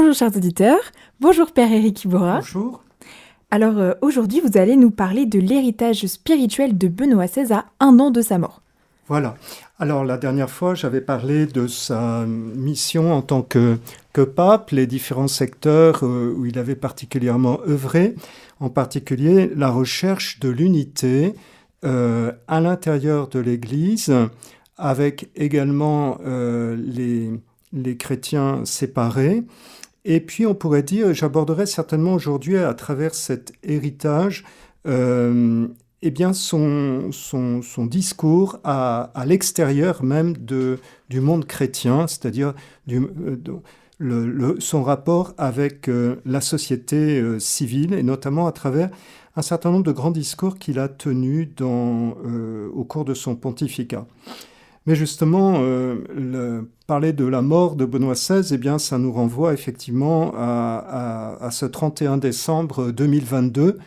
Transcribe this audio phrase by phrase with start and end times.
[0.00, 0.80] Bonjour chers auditeurs,
[1.20, 2.36] bonjour Père Éric Iborra.
[2.36, 2.82] Bonjour.
[3.50, 7.98] Alors euh, aujourd'hui vous allez nous parler de l'héritage spirituel de Benoît XVI à un
[7.98, 8.62] an de sa mort.
[9.08, 9.34] Voilà.
[9.78, 13.76] Alors la dernière fois j'avais parlé de sa mission en tant que,
[14.14, 18.14] que pape, les différents secteurs euh, où il avait particulièrement œuvré,
[18.58, 21.34] en particulier la recherche de l'unité
[21.84, 24.10] euh, à l'intérieur de l'Église,
[24.78, 27.30] avec également les,
[27.74, 29.44] les chrétiens séparés.
[30.04, 34.44] Et puis on pourrait dire, j'aborderai certainement aujourd'hui à travers cet héritage,
[34.86, 35.68] euh,
[36.02, 37.10] eh bien son,
[37.86, 40.78] discours à, l'extérieur même de,
[41.10, 42.54] du monde chrétien, c'est-à-dire
[42.90, 48.88] euh, son rapport avec euh, la société civile, et notamment à travers
[49.36, 54.06] un certain nombre de grands discours qu'il a tenus au cours de son pontificat.
[54.86, 59.12] Mais justement, euh, le, parler de la mort de Benoît XVI, eh bien, ça nous
[59.12, 63.78] renvoie effectivement à, ce 31 décembre 2022.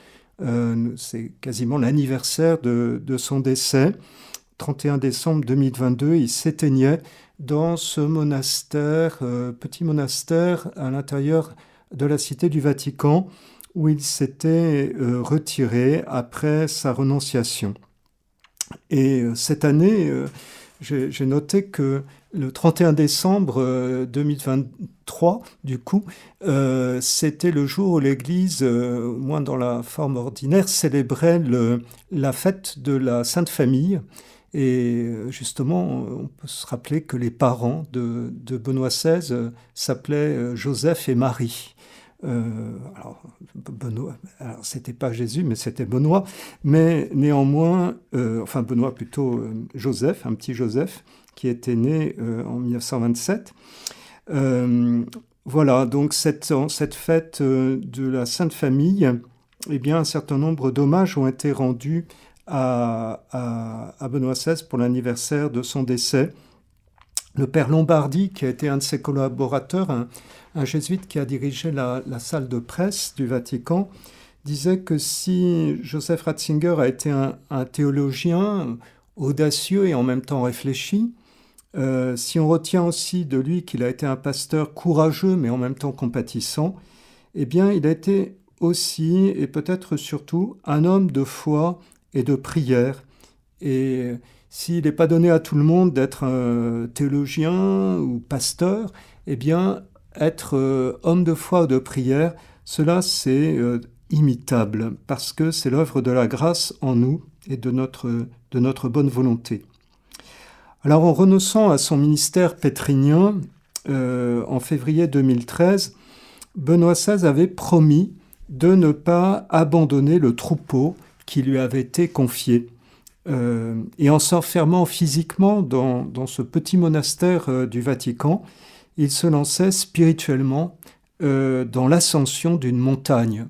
[0.41, 3.93] Euh, C'est quasiment l'anniversaire de, son décès.
[4.59, 7.01] 31 décembre 2022, il s'éteignait
[7.39, 11.55] dans ce monastère, euh, petit monastère à l'intérieur
[11.91, 13.27] de la cité du Vatican,
[13.73, 17.73] où il s'était retiré après sa renonciation.
[18.91, 20.11] Et cette année,
[20.83, 22.03] j'ai noté que
[22.33, 26.03] le 31 décembre 2023, du coup,
[26.43, 31.41] euh, c'était le jour où l'Église, euh, moins dans la forme ordinaire, célébrait
[32.11, 34.01] la fête de la Sainte Famille.
[34.53, 41.09] Et justement, on peut se rappeler que les parents de, de Benoît XVI s'appelaient Joseph
[41.09, 41.73] et Marie.
[42.23, 43.21] Euh, alors,
[43.55, 46.23] Benoît, alors c'était pas Jésus, mais c'était Benoît,
[46.63, 51.03] mais néanmoins, euh, enfin Benoît plutôt euh, Joseph, un petit Joseph,
[51.35, 53.53] qui était né en 1927.
[54.29, 55.03] Euh,
[55.45, 59.11] voilà, donc cette, cette fête de la Sainte Famille,
[59.69, 62.05] eh bien, un certain nombre d'hommages ont été rendus
[62.45, 63.23] à,
[63.99, 66.33] à Benoît XVI pour l'anniversaire de son décès.
[67.35, 69.89] Le père Lombardi, qui a été un de ses collaborateurs,
[70.55, 73.89] un, jésuite qui a dirigé la, salle de presse du Vatican,
[74.45, 78.77] disait que si Joseph Ratzinger a été un, un théologien
[79.15, 81.13] audacieux et en même temps réfléchi,
[81.75, 85.57] euh, si on retient aussi de lui qu'il a été un pasteur courageux mais en
[85.57, 86.75] même temps compatissant,
[87.33, 91.79] eh bien il a été aussi et peut-être surtout un homme de foi
[92.13, 93.03] et de prière.
[93.61, 94.13] Et
[94.55, 98.93] s'il n'est pas donné à tout le monde d'être un théologien ou pasteur,
[99.25, 99.81] eh bien
[100.15, 103.81] être euh, homme de foi ou de prière, cela c'est euh,
[104.11, 108.89] imitable parce que c'est l'œuvre de la grâce en nous et de notre, de notre
[108.89, 109.63] bonne volonté.
[110.83, 113.41] Alors en renonçant à son ministère pétrinien
[113.89, 115.95] euh, en février 2013,
[116.55, 118.13] Benoît XVI avait promis
[118.49, 122.67] de ne pas abandonner le troupeau qui lui avait été confié.
[123.27, 128.43] Euh, et en s'enfermant physiquement dans, ce petit monastère euh, du Vatican,
[128.97, 130.77] il se lançait spirituellement
[131.21, 133.47] euh, dans l'ascension d'une montagne.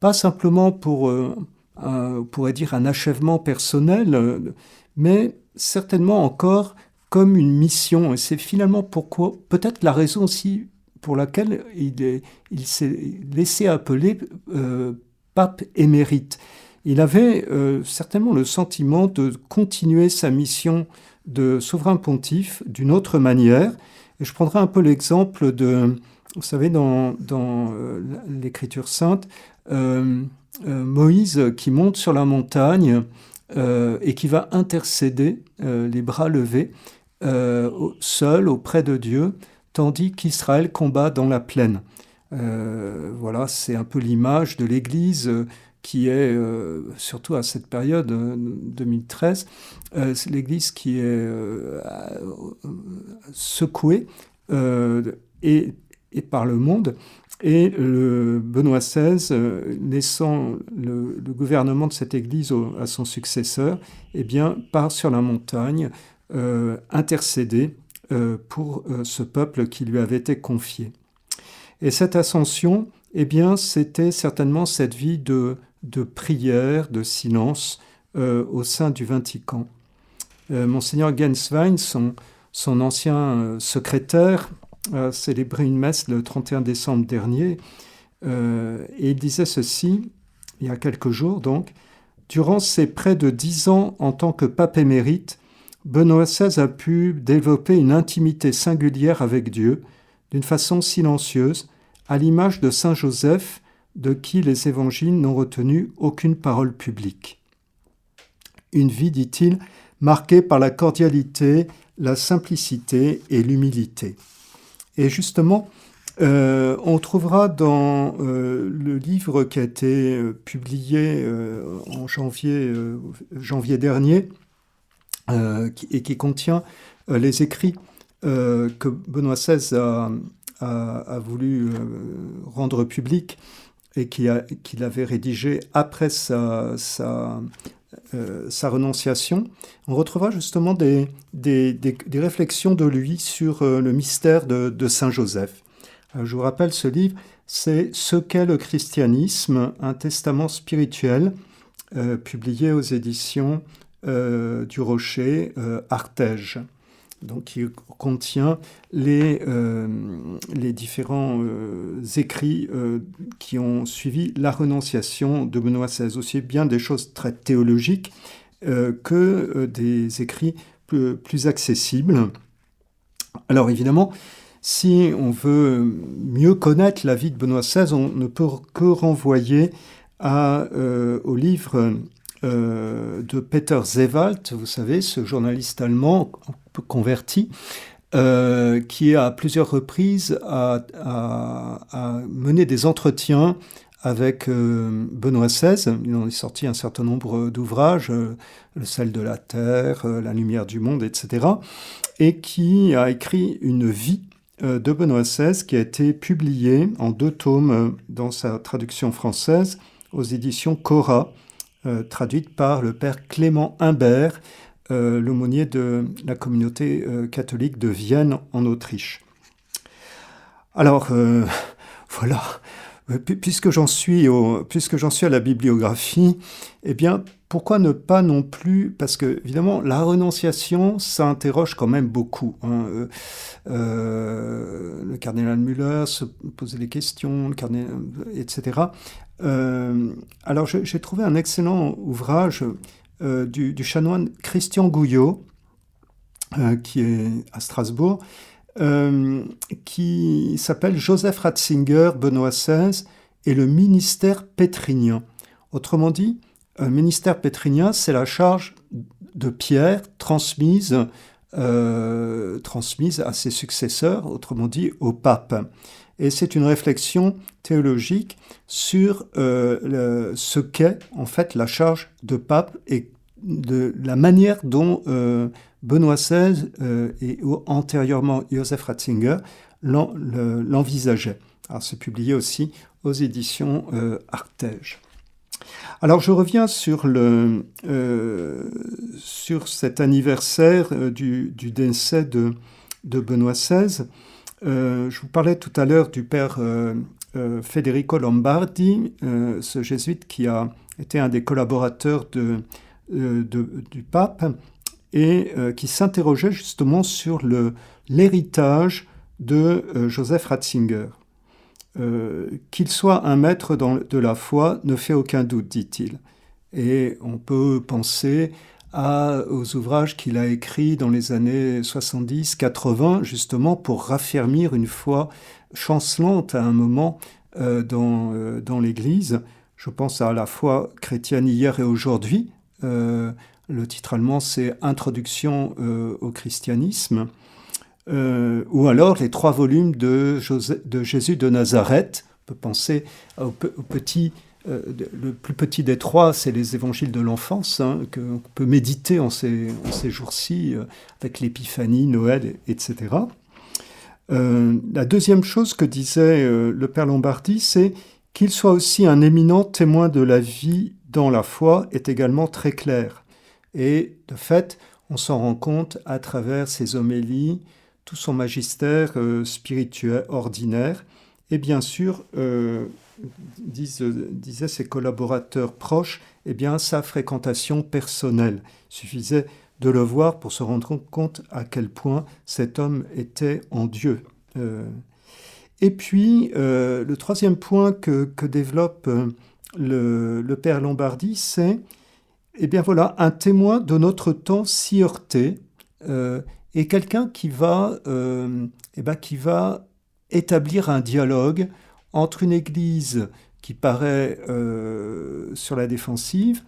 [0.00, 1.36] Pas simplement pour, un,
[1.76, 4.52] on pourrait dire, un achèvement personnel,
[4.96, 6.74] mais certainement encore
[7.08, 8.12] comme une mission.
[8.12, 10.66] Et c'est finalement pourquoi, peut-être la raison aussi
[11.00, 14.18] pour laquelle il, il s'est laissé appeler
[15.34, 16.38] pape émérite.
[16.84, 20.86] Il avait euh, certainement le sentiment de continuer sa mission
[21.26, 23.72] de souverain pontife d'une autre manière.
[24.18, 25.96] Je prendrai un peu l'exemple de,
[26.34, 29.28] vous savez, dans, dans euh, l'Écriture sainte,
[29.70, 30.22] euh,
[30.66, 33.02] Moïse qui monte sur la montagne
[33.54, 36.72] et qui va intercéder les bras levés,
[38.00, 39.32] seul auprès de Dieu,
[39.72, 41.80] tandis qu'Israël combat dans la plaine.
[42.30, 45.30] Voilà, c'est un peu l'image de l'Église
[45.82, 49.46] qui est, euh, surtout à cette période, euh, 2013,
[49.96, 51.80] euh, l'Église qui est euh,
[53.32, 54.06] secouée
[54.50, 55.02] euh,
[55.42, 55.74] et,
[56.12, 56.94] et, par le monde.
[57.42, 59.34] Et le Benoît XVI,
[59.90, 63.80] laissant le, gouvernement de cette Église à son successeur,
[64.14, 65.90] eh bien, part sur la montagne
[66.90, 67.76] intercéder
[68.48, 70.92] pour ce peuple qui lui avait été confié.
[71.80, 77.80] Et cette ascension, eh bien, c'était certainement cette vie de, de prière, de silence
[78.16, 79.66] euh, au sein du Vatican.
[80.50, 82.14] Euh, Monseigneur Genswein, son,
[82.52, 84.50] son ancien euh, secrétaire,
[84.92, 87.56] a célébré une messe le 31 décembre dernier
[88.24, 90.10] et il disait ceci,
[90.60, 91.72] il y a quelques jours donc,
[92.32, 95.38] Durant ses près de dix ans en tant que pape émérite,
[95.84, 99.82] Benoît XVI a pu développer une intimité singulière avec Dieu
[100.30, 101.68] d'une façon silencieuse,
[102.08, 103.60] à l'image de Saint Joseph,
[103.96, 107.40] de qui les évangiles n'ont retenu aucune parole publique.
[108.72, 109.58] Une vie, dit-il,
[110.00, 111.66] marquée par la cordialité,
[111.98, 114.16] la simplicité et l'humilité.
[114.96, 115.68] Et justement,
[116.20, 121.26] euh, on trouvera dans euh, le livre qui a été euh, publié
[121.86, 122.72] en janvier,
[123.32, 124.28] janvier dernier
[125.90, 126.62] et qui contient
[127.08, 127.74] les écrits
[128.22, 129.76] que Benoît XVI
[130.60, 131.70] a, voulu
[132.44, 133.38] rendre publics
[133.96, 137.40] et qu'il avait rédigé après sa, sa,
[138.68, 139.44] renonciation,
[139.86, 141.08] on retrouvera justement des,
[142.14, 145.62] réflexions de lui sur le mystère de Saint Joseph.
[146.16, 147.16] Euh, je vous rappelle ce livre,
[147.46, 151.32] c'est Ce qu'est le christianisme, un testament spirituel,
[151.96, 153.62] euh, publié aux éditions
[154.06, 155.52] euh, du Rocher
[155.90, 156.60] Artege.
[157.22, 158.58] Donc, il contient
[158.92, 159.40] les,
[160.54, 161.40] les différents
[162.16, 162.68] écrits
[163.38, 168.12] qui ont suivi la renonciation de Benoît XVI, aussi bien des choses très théologiques
[168.60, 170.54] que des écrits
[171.24, 172.30] plus, accessibles.
[173.48, 174.12] Alors, évidemment,
[174.60, 175.84] si on veut
[176.18, 179.70] mieux connaître la vie de Benoît XVI, on ne peut que renvoyer
[180.22, 181.94] euh, au livre
[182.44, 186.32] euh, de Peter Zewald, vous savez, ce journaliste allemand
[186.80, 187.50] converti,
[188.14, 190.84] euh, qui à plusieurs reprises a,
[192.28, 193.56] mené des entretiens
[194.02, 195.94] avec Benoît XVI.
[196.04, 200.66] Il en est sorti un certain nombre d'ouvrages, Le sel de la terre, La lumière
[200.66, 201.46] du monde, etc.
[202.18, 204.22] Et qui a écrit une vie
[204.62, 209.10] euh, de Benoît XVI qui a été publié en deux tomes euh, dans sa traduction
[209.10, 209.78] française
[210.12, 211.32] aux éditions Cora,
[211.84, 214.40] euh, traduite par le père Clément Imbert,
[214.92, 219.24] l'aumônier de la communauté catholique de Vienne en Autriche.
[220.74, 221.08] Alors,
[222.10, 222.42] voilà,
[223.40, 224.28] puisque j'en suis,
[225.10, 226.38] suis à la bibliographie,
[226.82, 231.86] eh bien, pourquoi ne pas non plus, parce que évidemment la renonciation, ça interroge quand
[231.86, 232.56] même beaucoup.
[232.62, 232.86] Hein.
[232.88, 233.08] Euh,
[233.68, 237.50] euh, le cardinal Müller se posait des questions,
[238.34, 238.80] etc.
[239.42, 242.64] Euh, alors j'ai trouvé un excellent ouvrage
[243.22, 245.46] du, du, chanoine Christian Gouillot,
[246.82, 248.18] qui est à Strasbourg,
[249.84, 253.04] qui s'appelle Joseph Ratzinger, Benoît XVI
[253.46, 255.22] et le ministère pétrinien.
[255.72, 256.40] Autrement dit,
[256.78, 258.74] un ministère pétrinien, c'est la charge
[259.34, 260.02] de Pierre
[261.54, 265.54] euh, transmise à ses successeurs, autrement dit au pape.
[266.22, 272.78] Et c'est une réflexion théologique sur euh, ce qu'est en fait la charge de pape
[272.86, 273.10] et
[273.42, 275.48] de la manière dont euh,
[275.82, 276.70] Benoît XVI
[277.20, 279.36] et antérieurement Joseph Ratzinger
[279.82, 281.40] l'envisageaient.
[281.80, 282.72] C'est publié aussi
[283.02, 283.86] aux éditions
[284.28, 285.00] Artege.
[286.00, 288.70] Alors je reviens sur, le, euh,
[289.18, 292.54] sur cet anniversaire euh, du, décès de,
[293.04, 294.04] de, Benoît XVI.
[294.64, 296.58] Euh, je vous parlais tout à l'heure du père
[297.62, 304.44] Federico Lombardi, ce jésuite qui a été un des collaborateurs du pape
[305.14, 307.40] et qui s'interrogeait justement sur
[308.08, 309.08] l'héritage
[309.40, 311.06] de Joseph Ratzinger.
[312.00, 316.20] Euh, qu'il soit un maître de la foi ne fait aucun doute, dit-il.
[316.72, 318.52] Et on peut penser
[318.94, 325.28] aux ouvrages qu'il a écrits dans les années 70-80, justement pour raffermir une foi
[325.74, 327.18] chancelante à un moment
[327.56, 329.40] euh, euh, dans, l'Église.
[329.76, 332.52] Je pense à la foi chrétienne hier et aujourd'hui.
[332.82, 335.74] le titre allemand, c'est Introduction
[336.20, 337.28] au christianisme.
[338.08, 340.40] Euh, ou alors les trois volumes de,
[341.02, 342.24] Jésus de Nazareth.
[342.42, 343.04] On peut penser
[343.38, 344.32] au, petit,
[344.68, 349.18] euh, le plus petit des trois, c'est les évangiles de l'enfance, hein, qu'on peut méditer
[349.18, 349.70] en ces,
[350.04, 350.84] jours-ci euh,
[351.20, 352.94] avec l'épiphanie, Noël, etc.
[354.28, 357.92] la deuxième chose que disait le Père Lombardi, c'est
[358.32, 362.72] qu'il soit aussi un éminent témoin de la vie dans la foi est également très
[362.72, 363.24] clair.
[363.74, 364.78] Et de fait,
[365.10, 367.60] on s'en rend compte à travers ses homélies,
[368.06, 371.04] tout son magistère euh, spirituel ordinaire,
[371.50, 372.24] et bien sûr,
[373.22, 378.62] euh, disaient ses collaborateurs proches, eh bien, sa fréquentation personnelle.
[378.90, 379.46] Il suffisait
[379.80, 384.22] de le voir pour se rendre compte à quel point cet homme était en Dieu.
[384.56, 384.88] Euh,
[385.80, 389.10] et puis, le troisième point que, développe
[389.76, 391.80] le, père Lombardi, c'est,
[392.56, 395.58] eh bien voilà, un témoin de notre temps si heurté,
[396.74, 399.86] et quelqu'un qui euh, eh ben, qui va
[400.30, 401.68] établir un dialogue
[402.12, 403.28] entre une Église
[403.60, 404.38] qui paraît
[405.54, 406.62] sur la défensive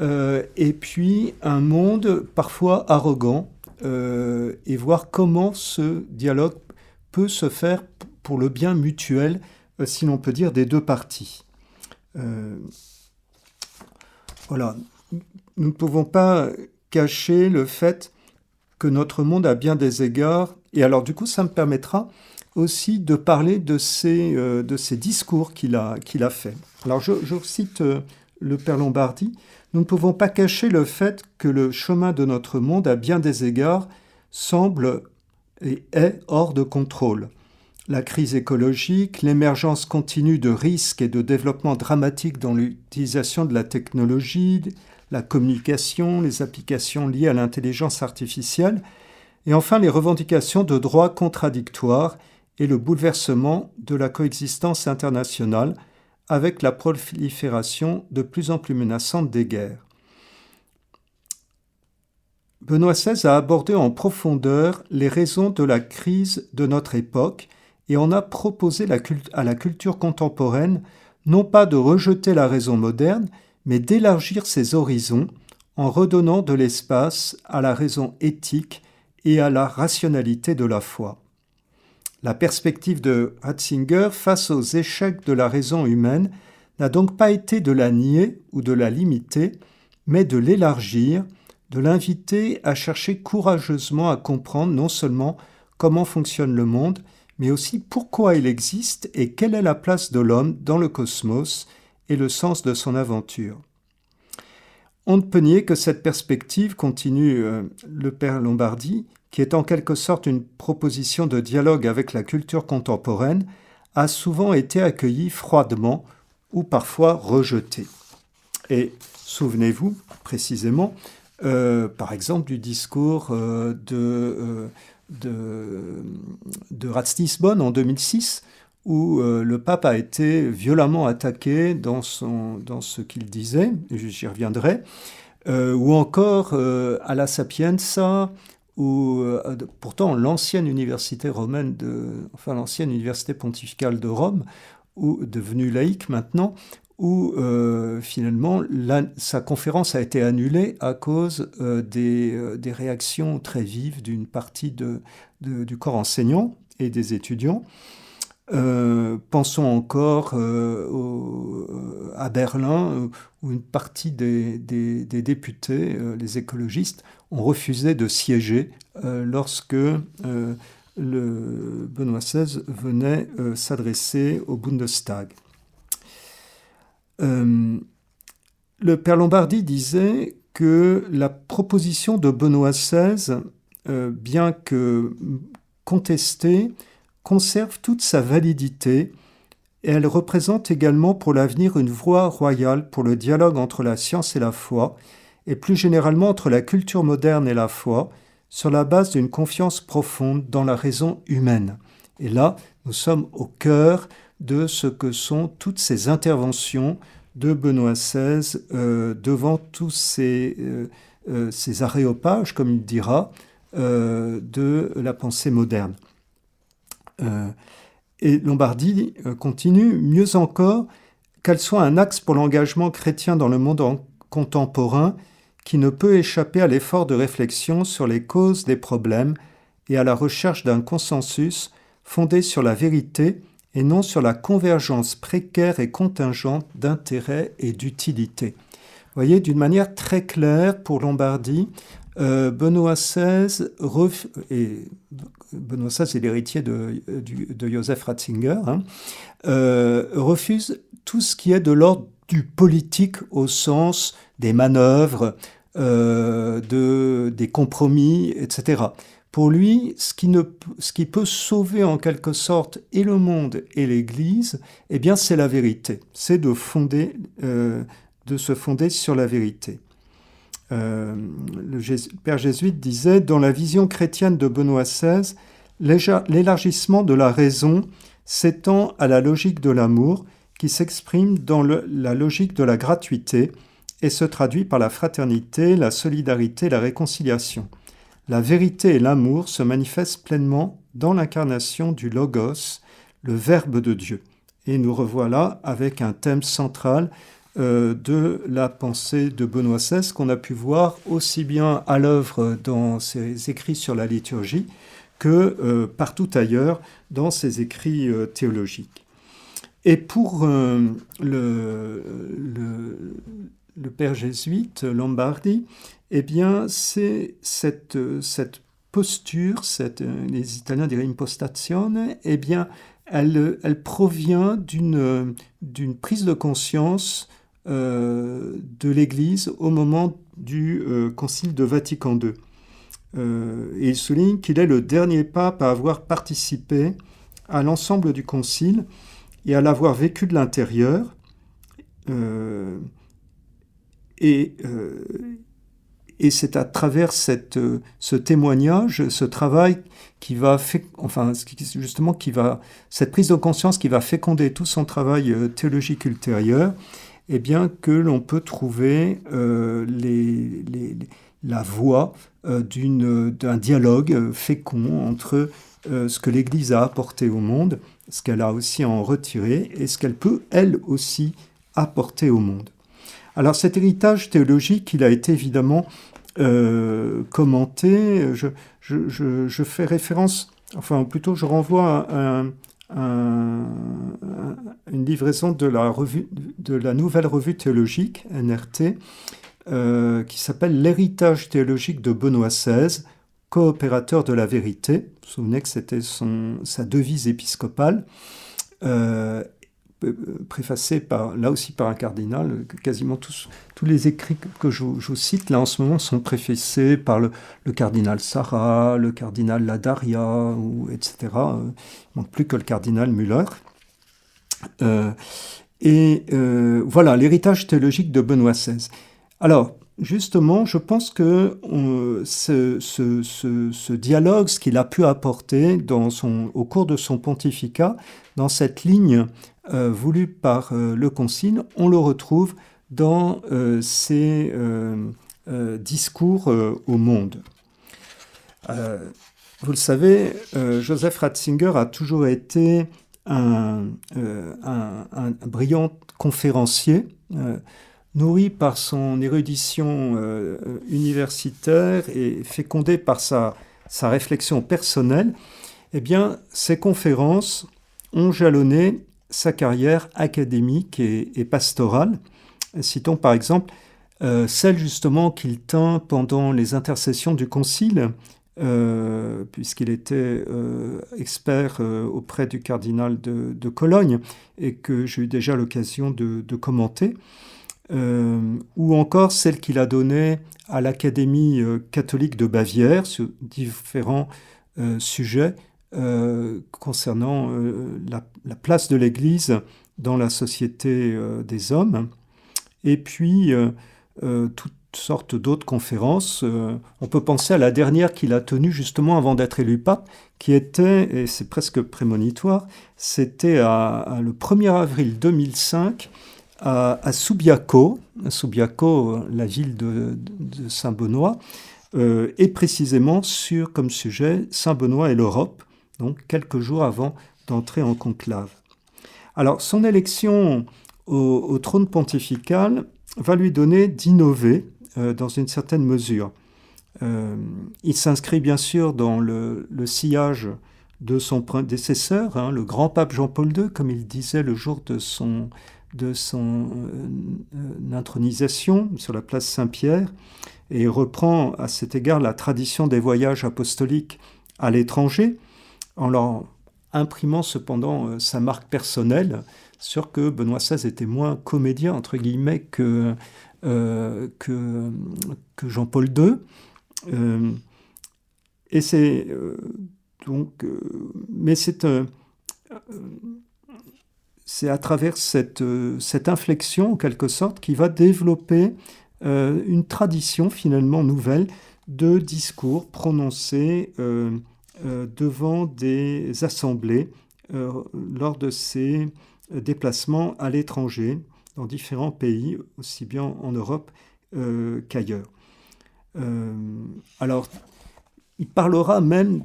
[0.00, 3.50] et puis un monde parfois arrogant
[3.84, 6.54] et voir comment ce dialogue
[7.12, 7.84] peut se faire
[8.22, 9.40] pour le bien mutuel,
[9.84, 11.44] si l'on peut dire, des deux parties.
[14.48, 14.76] voilà,
[15.56, 16.48] nous ne pouvons pas
[16.90, 18.12] cacher le fait
[18.78, 20.54] que notre monde a bien des égards.
[20.72, 22.08] Et alors du coup, ça me permettra
[22.54, 26.54] aussi de parler de ces, euh, de ces discours qu'il a, qu'il a fait.
[26.84, 28.00] Alors je, cite euh,
[28.40, 29.32] le Père Lombardi.
[29.72, 33.18] Nous ne pouvons pas cacher le fait que le chemin de notre monde, à bien
[33.18, 33.88] des égards,
[34.30, 35.02] semble
[35.64, 37.28] et est hors de contrôle.
[37.88, 43.64] La crise écologique, l'émergence continue de risques et de développement dramatique dans l'utilisation de la
[43.64, 44.62] technologie,
[45.10, 48.82] la communication, les applications liées à l'intelligence artificielle,
[49.46, 52.16] et enfin les revendications de droits contradictoires
[52.62, 55.74] et le bouleversement de la coexistence internationale
[56.28, 59.84] avec la prolifération de plus en plus menaçante des guerres.
[62.60, 67.48] Benoît XVI a abordé en profondeur les raisons de la crise de notre époque
[67.88, 68.86] et en a proposé
[69.32, 70.84] à la culture contemporaine
[71.26, 73.28] non pas de rejeter la raison moderne,
[73.66, 75.26] mais d'élargir ses horizons
[75.76, 78.82] en redonnant de l'espace à la raison éthique
[79.24, 81.21] et à la rationalité de la foi.
[82.22, 86.30] La perspective de Ratzinger face aux échecs de la raison humaine
[86.78, 89.52] n'a donc pas été de la nier ou de la limiter,
[90.06, 91.24] mais de l'élargir,
[91.70, 95.36] de l'inviter à chercher courageusement à comprendre non seulement
[95.78, 97.00] comment fonctionne le monde,
[97.38, 101.66] mais aussi pourquoi il existe et quelle est la place de l'homme dans le cosmos
[102.08, 103.60] et le sens de son aventure.
[105.06, 109.64] On ne peut nier que cette perspective, continue euh, le père Lombardi, qui est en
[109.64, 113.44] quelque sorte une proposition de dialogue avec la culture contemporaine,
[113.96, 116.04] a souvent été accueillie froidement
[116.52, 117.86] ou parfois rejetée.
[118.70, 120.94] Et souvenez-vous précisément,
[121.44, 124.70] euh, par exemple, du discours euh, de,
[125.10, 126.04] de,
[126.70, 128.42] de Ratsnisbonne en 2006,
[128.84, 134.26] où euh, le pape a été violemment attaqué dans, son, dans ce qu'il disait, j'y
[134.26, 134.82] reviendrai,
[135.48, 138.30] euh, ou encore euh, à la Sapienza,
[138.76, 139.22] où
[139.80, 141.76] pourtant l'ancienne université romaine,
[142.32, 144.44] enfin l'ancienne université pontificale de Rome,
[144.96, 146.54] devenue laïque maintenant,
[146.98, 147.34] où
[148.00, 148.62] finalement
[149.18, 154.74] sa conférence a été annulée à cause des, des, réactions très vives d'une partie
[155.40, 157.64] du corps enseignant et des étudiants.
[158.52, 163.08] Euh, pensons encore euh, euh, à Berlin,
[163.42, 167.02] où une partie des, députés, les écologistes,
[167.32, 168.70] ont refusé de siéger
[169.02, 170.56] lorsque le
[170.96, 175.32] Benoît XVI venait s'adresser au Bundestag.
[177.18, 177.80] le
[179.02, 183.38] père Lombardi disait que la proposition de Benoît XVI,
[183.88, 185.16] bien que
[185.84, 186.70] contestée,
[187.22, 189.12] conserve toute sa validité
[189.84, 194.36] et elle représente également pour l'avenir une voie royale pour le dialogue entre la science
[194.36, 194.96] et la foi,
[195.46, 198.10] et plus généralement entre la culture moderne et la foi,
[198.48, 201.78] sur la base d'une confiance profonde dans la raison humaine.
[202.20, 204.08] Et là, nous sommes au cœur
[204.40, 206.98] de ce que sont toutes ces interventions
[207.34, 210.90] de Benoît XVI euh, devant tous ces, euh,
[211.28, 213.32] euh, ces aréopages, comme il dira,
[213.74, 215.94] de la pensée moderne.
[218.20, 220.88] Et Lombardi continue, mieux encore,
[221.42, 225.16] qu'elle soit un axe pour l'engagement chrétien dans le monde contemporain
[225.64, 229.34] qui ne peut échapper à l'effort de réflexion sur les causes des problèmes
[229.88, 231.72] et à la recherche d'un consensus
[232.04, 233.42] fondé sur la vérité
[233.74, 238.54] et non sur la convergence précaire et contingente d'intérêts et d'utilité.
[239.14, 241.68] voyez, d'une manière très claire pour Lombardi,
[242.18, 243.70] euh, Benoît XVI
[244.50, 244.84] et
[245.52, 248.82] Benoît XVI est l'héritier de, de, Joseph Ratzinger, hein,
[249.46, 255.36] euh, refuse tout ce qui est de l'ordre du politique au sens des manœuvres,
[255.76, 258.84] euh, de, des compromis, etc.
[259.32, 260.40] Pour lui, ce qui, ne,
[260.78, 265.36] ce qui peut sauver en quelque sorte et le monde et l'Église, eh bien, c'est
[265.36, 266.00] la vérité.
[266.14, 267.12] C'est de fonder,
[267.44, 267.84] euh,
[268.26, 269.78] de se fonder sur la vérité.
[270.72, 271.14] Euh,
[271.54, 271.80] le
[272.24, 275.34] père jésuite disait, dans la vision chrétienne de Benoît XVI,
[275.80, 277.82] l'élargissement de la raison
[278.24, 280.24] s'étend à la logique de l'amour
[280.62, 283.50] qui s'exprime dans la logique de la gratuité
[284.00, 287.66] et se traduit par la fraternité, la solidarité, la réconciliation.
[288.28, 292.78] La vérité et l'amour se manifestent pleinement dans l'incarnation du Logos,
[293.24, 294.22] le Verbe de Dieu.
[294.68, 297.10] Et nous revoilà avec un thème central
[297.58, 302.56] euh, de la pensée de Benoît XVI qu'on a pu voir aussi bien à l'œuvre
[302.62, 304.68] dans ses écrits sur la liturgie
[305.18, 309.01] que euh, partout ailleurs dans ses écrits euh, théologiques.
[309.84, 310.94] Et pour le,
[313.76, 315.66] le, père jésuite Lombardi,
[316.10, 318.62] eh bien, c'est cette, cette
[318.92, 319.62] posture,
[320.28, 322.68] les Italiens diraient impostazione, eh bien,
[323.06, 325.34] elle, elle provient d'une
[326.00, 327.28] prise de conscience
[327.68, 332.32] euh, de l'Église au moment du euh, Concile de Vatican II.
[333.16, 336.94] Euh, et il souligne qu'il est le dernier pape à avoir participé
[337.48, 338.84] à l'ensemble du Concile
[339.46, 341.16] et à l'avoir vécu de l'intérieur.
[344.18, 344.56] et,
[346.20, 347.58] et c'est à travers cette,
[347.98, 349.78] ce témoignage, ce travail
[350.20, 350.56] qui va,
[350.98, 351.32] enfin,
[351.74, 356.74] justement, qui va, cette prise de conscience qui va féconder tout son travail théologique ultérieur
[357.28, 359.86] eh bien que l'on peut trouver euh,
[361.42, 362.12] la voie
[362.44, 362.62] euh,
[363.30, 365.50] d'un dialogue fécond entre
[365.90, 369.86] euh, ce que l'Église a apporté au monde, ce qu'elle a aussi en retiré et
[369.86, 371.34] ce qu'elle peut, elle aussi,
[371.74, 372.70] apporter au monde.
[373.36, 375.86] Alors cet héritage théologique, il a été évidemment
[377.30, 378.34] commenté.
[378.34, 382.44] Je, fais référence, enfin plutôt je renvoie à
[382.94, 383.66] un,
[384.92, 388.96] une livraison de la, revue, de la nouvelle revue théologique, NRT,
[389.68, 393.04] euh, qui s'appelle L'héritage théologique de Benoît XVI,
[393.52, 394.94] coopérateur de la vérité.
[394.94, 398.06] Vous vous souvenez que c'était sa devise épiscopale.
[398.82, 399.44] Euh,
[400.02, 400.14] euh,
[400.48, 402.64] préfacé par, là aussi par un cardinal.
[402.82, 406.96] Quasiment tous, tous les écrits que je, vous cite là en ce moment sont préfacés
[406.96, 407.30] par le,
[407.76, 410.24] cardinal Sarah, le cardinal Ladaria,
[410.56, 411.14] ou, etc.
[411.34, 411.74] Il
[412.14, 413.44] manque plus que le cardinal Müller.
[414.80, 415.12] Euh,
[415.82, 416.24] et
[416.86, 418.88] voilà l'héritage théologique de Benoît XVI.
[419.40, 421.60] Alors, justement, je pense que
[422.24, 425.78] ce, ce, dialogue, ce qu'il a pu apporter
[426.54, 427.96] au cours de son pontificat,
[428.36, 429.26] dans cette ligne
[429.72, 432.54] euh, voulu par euh, le Concile, on le retrouve
[432.90, 434.52] dans euh, ses
[435.46, 437.42] discours au monde.
[438.68, 440.32] vous le savez,
[440.80, 442.86] Joseph Ratzinger a toujours été
[443.26, 443.86] un,
[445.44, 447.08] brillant conférencier,
[448.14, 450.16] nourri par son érudition
[450.90, 453.54] universitaire et fécondé par sa,
[454.02, 455.34] réflexion personnelle.
[455.94, 456.02] Eh
[456.52, 457.66] ses conférences
[458.12, 462.18] ont jalonné sa carrière académique et, pastorale.
[462.80, 463.72] Citons par exemple
[464.22, 468.10] euh, celle justement qu'il tint pendant les intercessions du Concile,
[468.60, 474.20] euh, puisqu'il était euh, expert auprès du cardinal de, Cologne
[474.58, 477.14] et que j'ai eu déjà l'occasion de, commenter,
[477.92, 484.28] ou encore celle qu'il a donnée à l'Académie catholique de Bavière sur différents
[484.98, 485.54] sujets
[485.94, 489.60] euh, concernant euh, la, place de l'Église
[489.98, 492.08] dans la société euh, des hommes,
[492.82, 493.52] et puis
[494.56, 496.44] toutes sortes d'autres conférences.
[496.44, 500.54] on peut penser à la dernière qu'il a tenue justement avant d'être élu pape, qui
[500.54, 506.10] était, et c'est presque prémonitoire, c'était le 1er avril 2005
[506.62, 507.98] à, Subiaco,
[509.30, 510.16] la ville de,
[510.68, 511.38] Saint-Benoît,
[511.94, 515.62] et précisément sur comme sujet Saint-Benoît et l'Europe,
[515.98, 517.14] donc quelques jours avant
[517.46, 518.50] d'entrer en conclave.
[519.34, 520.66] Alors son élection
[521.06, 522.84] au, trône pontifical
[523.16, 524.66] va lui donner d'innover
[524.98, 526.32] euh, dans une certaine mesure.
[527.02, 527.36] Euh,
[527.82, 530.48] il s'inscrit bien sûr dans le, sillage
[531.00, 534.98] de son prédécesseur, hein, le grand pape Jean-Paul II, comme il disait le jour de
[534.98, 535.50] son,
[535.94, 536.68] de son
[537.54, 540.12] euh, intronisation sur la place Saint-Pierre,
[540.70, 544.18] et reprend à cet égard la tradition des voyages apostoliques
[544.58, 545.38] à l'étranger,
[545.96, 546.44] en leur
[546.92, 549.42] imprimant cependant euh, sa marque personnelle,
[549.78, 553.14] sur que Benoît XVI était moins comédien, entre guillemets, que,
[553.64, 554.92] euh, que,
[555.66, 556.34] Jean-Paul II.
[557.12, 557.52] Euh,
[558.70, 559.26] et c'est
[560.24, 560.64] donc,
[561.28, 561.84] mais c'est
[564.54, 565.64] c'est à travers cette,
[565.98, 568.74] cette inflexion, en quelque sorte, qui va développer
[569.22, 571.46] une tradition finalement nouvelle
[571.88, 573.92] de discours prononcés
[574.84, 577.08] euh, devant des assemblées
[577.54, 579.08] euh, lors de ses
[579.52, 581.20] déplacements à l'étranger,
[581.56, 583.92] dans différents pays, aussi bien en Europe
[584.34, 585.30] euh, qu'ailleurs.
[587.20, 587.46] alors,
[588.38, 589.42] il parlera même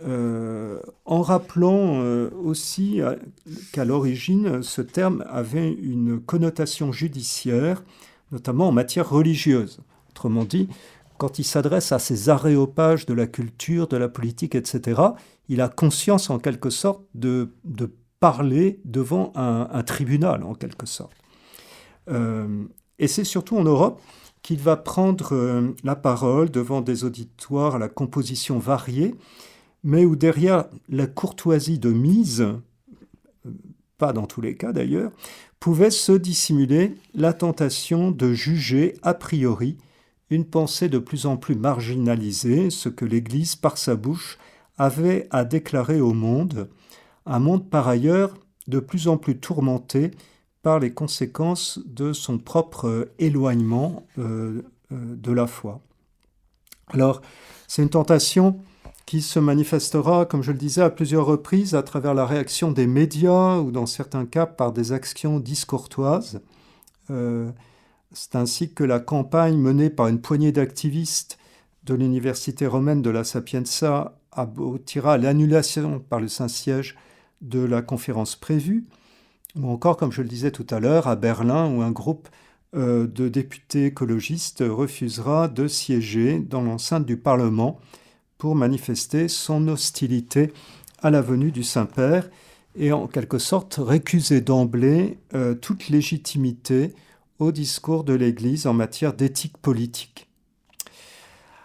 [0.00, 2.00] d'aréopage en rappelant
[2.44, 3.00] aussi
[3.72, 7.82] qu'à l'origine, ce terme avait une connotation judiciaire,
[8.30, 9.80] notamment en matière religieuse.
[10.10, 10.68] Autrement dit,
[11.20, 15.02] quand il s'adresse à ces aréopages de la culture, de la politique, etc.,
[15.50, 17.50] il a conscience en quelque sorte de,
[18.20, 21.12] parler devant un, tribunal, en quelque sorte.
[22.10, 22.64] Euh,
[22.98, 24.00] et c'est surtout en Europe
[24.42, 29.14] qu'il va prendre euh, la parole devant des auditoires à la composition variée,
[29.82, 32.46] mais où derrière la courtoisie de mise,
[33.98, 35.12] pas dans tous les cas d'ailleurs,
[35.58, 39.76] pouvait se dissimuler la tentation de juger a priori
[40.30, 44.38] une pensée de plus en plus marginalisée, ce que l'Église, par sa bouche,
[44.78, 46.70] avait à déclarer au monde,
[47.26, 48.34] un monde par ailleurs
[48.68, 50.12] de plus en plus tourmenté
[50.62, 54.62] par les conséquences de son propre éloignement euh,
[54.92, 55.80] euh, de la foi.
[56.88, 57.22] Alors,
[57.66, 58.60] c'est une tentation
[59.10, 62.86] qui se manifestera, comme je le disais, à plusieurs reprises à travers la réaction des
[62.86, 66.40] médias ou dans certains cas par des actions discourtoises.
[67.10, 67.50] Euh,
[68.12, 71.38] c'est ainsi que la campagne menée par une poignée d'activistes
[71.82, 76.96] de l'université romaine de la Sapienza aboutira à l'annulation par le Saint-Siège
[77.40, 78.86] de la conférence prévue,
[79.56, 82.28] ou encore, comme je le disais tout à l'heure, à Berlin, où un groupe
[82.76, 87.80] euh, de députés écologistes refusera de siéger dans l'enceinte du Parlement
[88.40, 90.52] pour manifester son hostilité
[91.02, 92.30] à la venue du Saint-Père
[92.74, 96.94] et en quelque sorte récuser d'emblée euh, toute légitimité
[97.38, 100.26] au discours de l'Église en matière d'éthique politique.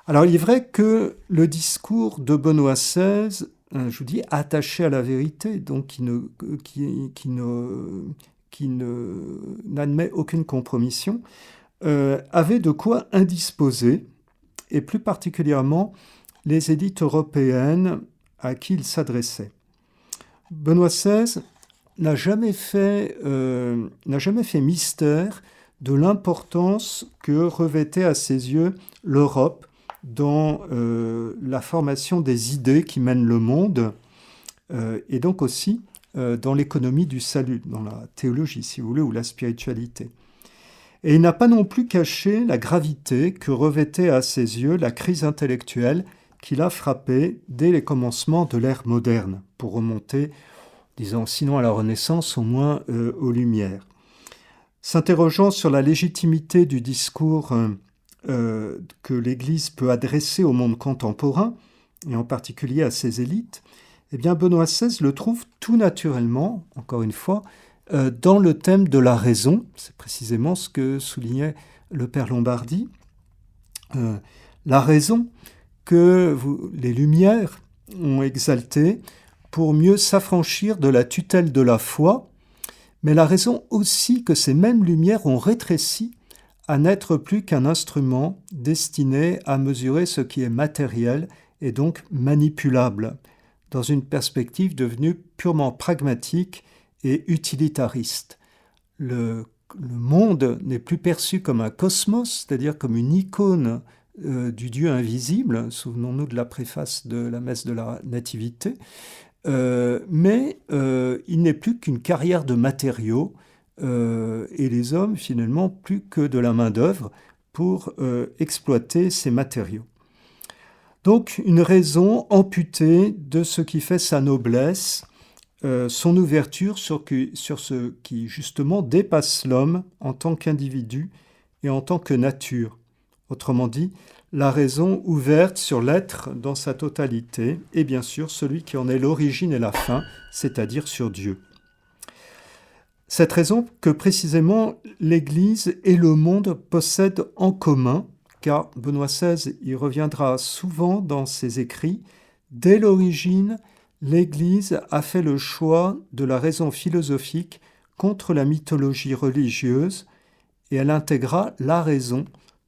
[0.05, 4.83] Alors il est vrai que le discours de Benoît XVI, euh, je vous dis, attaché
[4.83, 6.23] à la vérité, donc qui ne,
[8.51, 11.21] qui, n'admet aucune compromission,
[11.85, 14.05] euh, avait de quoi indisposer,
[14.71, 15.93] et plus particulièrement
[16.45, 18.01] les élites européennes
[18.39, 19.51] à qui il s'adressait.
[20.51, 21.41] Benoît XVI
[21.97, 25.41] n'a jamais fait, euh, n'a jamais fait mystère
[25.81, 29.65] de l'importance que revêtait à ses yeux l'Europe
[30.03, 33.93] dans euh, la formation des idées qui mènent le monde,
[34.71, 35.81] euh, et donc aussi
[36.41, 40.09] dans l'économie du salut, dans la théologie, si vous voulez, ou la spiritualité.
[41.03, 44.91] Et il n'a pas non plus caché la gravité que revêtait à ses yeux la
[44.91, 46.05] crise intellectuelle
[46.45, 50.29] qu'il a frappée dès les commencements de l'ère moderne, pour remonter,
[50.95, 53.87] disons, sinon à la Renaissance, au moins aux Lumières.
[54.83, 57.69] S'interrogeant sur la légitimité du discours euh,
[58.29, 61.55] euh, que l'Église peut adresser au monde contemporain,
[62.07, 63.63] et en particulier à ses élites,
[64.11, 67.41] eh bien Benoît XVI le trouve tout naturellement, encore une fois,
[67.91, 69.65] euh, dans le thème de la raison.
[69.75, 71.55] C'est précisément ce que soulignait
[71.89, 72.87] le Père Lombardi.
[74.67, 75.27] la raison
[75.85, 76.37] que
[76.73, 77.61] les Lumières
[78.01, 79.01] ont exaltée
[79.51, 82.29] pour mieux s'affranchir de la tutelle de la foi
[83.05, 86.17] mais la raison aussi que ces mêmes lumières ont rétréci
[86.67, 91.27] à n'être plus qu'un instrument destiné à mesurer ce qui est matériel
[91.61, 93.19] et donc manipulable,
[93.69, 96.63] dans une perspective devenue purement pragmatique
[97.03, 98.39] et utilitariste.
[98.97, 99.45] Le,
[99.77, 103.83] monde n'est plus perçu comme un cosmos, c'est-à-dire comme une icône
[104.23, 108.75] euh, du Dieu invisible, souvenons-nous de la préface de la messe de la Nativité,
[109.45, 113.33] euh, mais euh, il n'est plus qu'une carrière de matériaux
[113.77, 117.11] et les hommes finalement plus que de la main-d'œuvre
[117.51, 117.93] pour
[118.39, 119.83] exploiter ces matériaux.
[121.03, 125.03] Donc une raison amputée de ce qui fait sa noblesse,
[125.61, 127.03] son ouverture sur
[127.59, 131.09] ce qui justement dépasse l'homme en tant qu'individu
[131.63, 132.79] et en tant que nature.
[133.29, 133.91] Autrement dit,
[134.31, 138.99] la raison ouverte sur l'être dans sa totalité, et bien sûr celui qui en est
[138.99, 141.39] l'origine et la fin, c'est-à-dire sur Dieu.
[143.07, 148.07] Cette raison que précisément l'Église et le monde possèdent en commun,
[148.41, 152.01] car Benoît XVI y reviendra souvent dans ses écrits,
[152.51, 153.57] dès l'origine,
[154.01, 157.61] l'Église a fait le choix de la raison philosophique
[157.97, 160.07] contre la mythologie religieuse,
[160.71, 162.25] et elle intégra la raison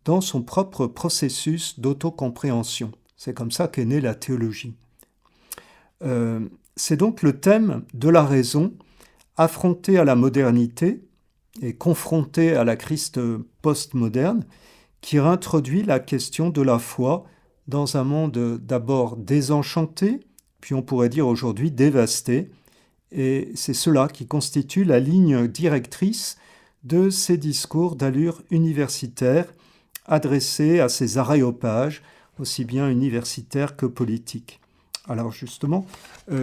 [0.08, 2.94] dans son propre processus d'autocompréhension.
[3.18, 4.74] C'est comme ça qu'est née la théologie.
[6.02, 6.40] Euh,
[6.78, 8.74] c'est donc le thème de la raison
[9.36, 11.04] affronté à la modernité
[11.62, 13.20] et confronté à la Christ
[13.62, 14.46] postmoderne
[15.02, 17.26] qui réintroduit la question de la foi
[17.68, 20.22] dans un monde d'abord désenchanté,
[20.62, 22.50] puis on pourrait dire aujourd'hui dévasté,
[23.12, 26.38] et c'est cela qui constitue la ligne directrice
[26.86, 29.48] de ces discours d'allure universitaire
[30.08, 32.02] adressé à ces aréopages,
[32.40, 34.60] aussi bien universitaires que politiques.
[35.08, 35.86] Alors justement,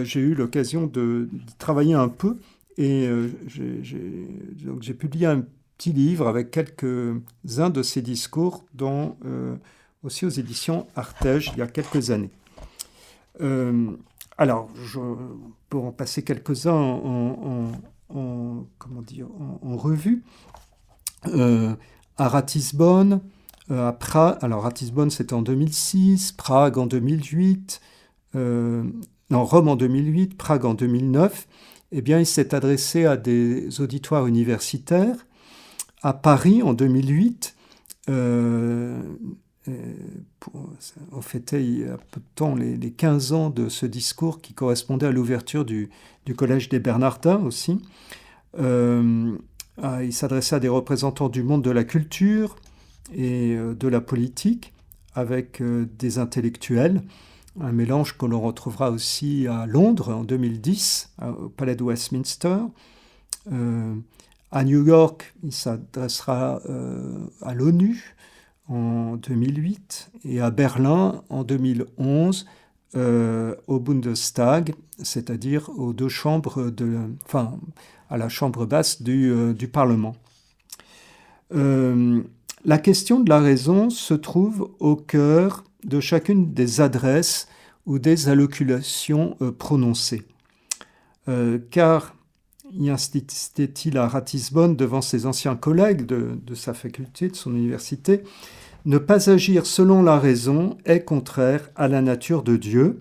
[0.03, 2.37] j'ai eu l'occasion de, travailler un peu
[2.77, 3.07] et
[3.47, 5.43] j'ai publié un
[5.77, 9.17] petit livre avec quelques-uns de ses discours dans,
[10.03, 12.31] aussi aux éditions Artege il y a quelques années.
[14.37, 14.69] alors,
[15.69, 17.71] pour en passer quelques-uns en,
[18.09, 20.23] en, revue,
[22.17, 23.34] à Ratisbonne, euh,
[23.69, 27.81] à Prague, alors Ratisbonne c'était en 2006, Prague en 2008,
[28.35, 28.83] euh,
[29.31, 31.47] Rome en 2008, Prague en 2009,
[31.91, 35.15] eh bien il s'est adressé à des auditoires universitaires.
[36.03, 37.55] À Paris en 2008,
[38.09, 39.01] euh,
[41.11, 44.53] on fêtait il y a peu de temps les, 15 ans de ce discours qui
[44.53, 45.89] correspondait à l'ouverture du,
[46.37, 47.81] Collège des Bernardins aussi.
[49.81, 52.55] Ah, il s'adressait à des représentants du monde de la culture,
[53.13, 54.73] et euh, de la politique
[55.13, 57.01] avec euh, des intellectuels,
[57.59, 62.57] un mélange que l'on retrouvera aussi à Londres en 2010, au Palais de Westminster.
[63.51, 63.95] Euh,
[64.51, 66.61] à New York, il s'adressera
[67.41, 68.15] à l'ONU
[68.67, 72.45] en 2008 et à Berlin en 2011
[72.95, 77.57] au Bundestag, c'est-à-dire aux deux chambres de, enfin,
[78.09, 80.15] à la chambre basse du, du Parlement.
[82.67, 87.47] La question de la raison se trouve au cœur de chacune des adresses
[87.85, 90.23] ou des alloculations euh, prononcées.
[91.27, 92.15] Euh, car,
[92.71, 98.23] y insistait-il à Ratisbonne devant ses anciens collègues de, sa faculté, de son université,
[98.85, 102.99] ne pas agir selon la raison est contraire à la nature de Dieu,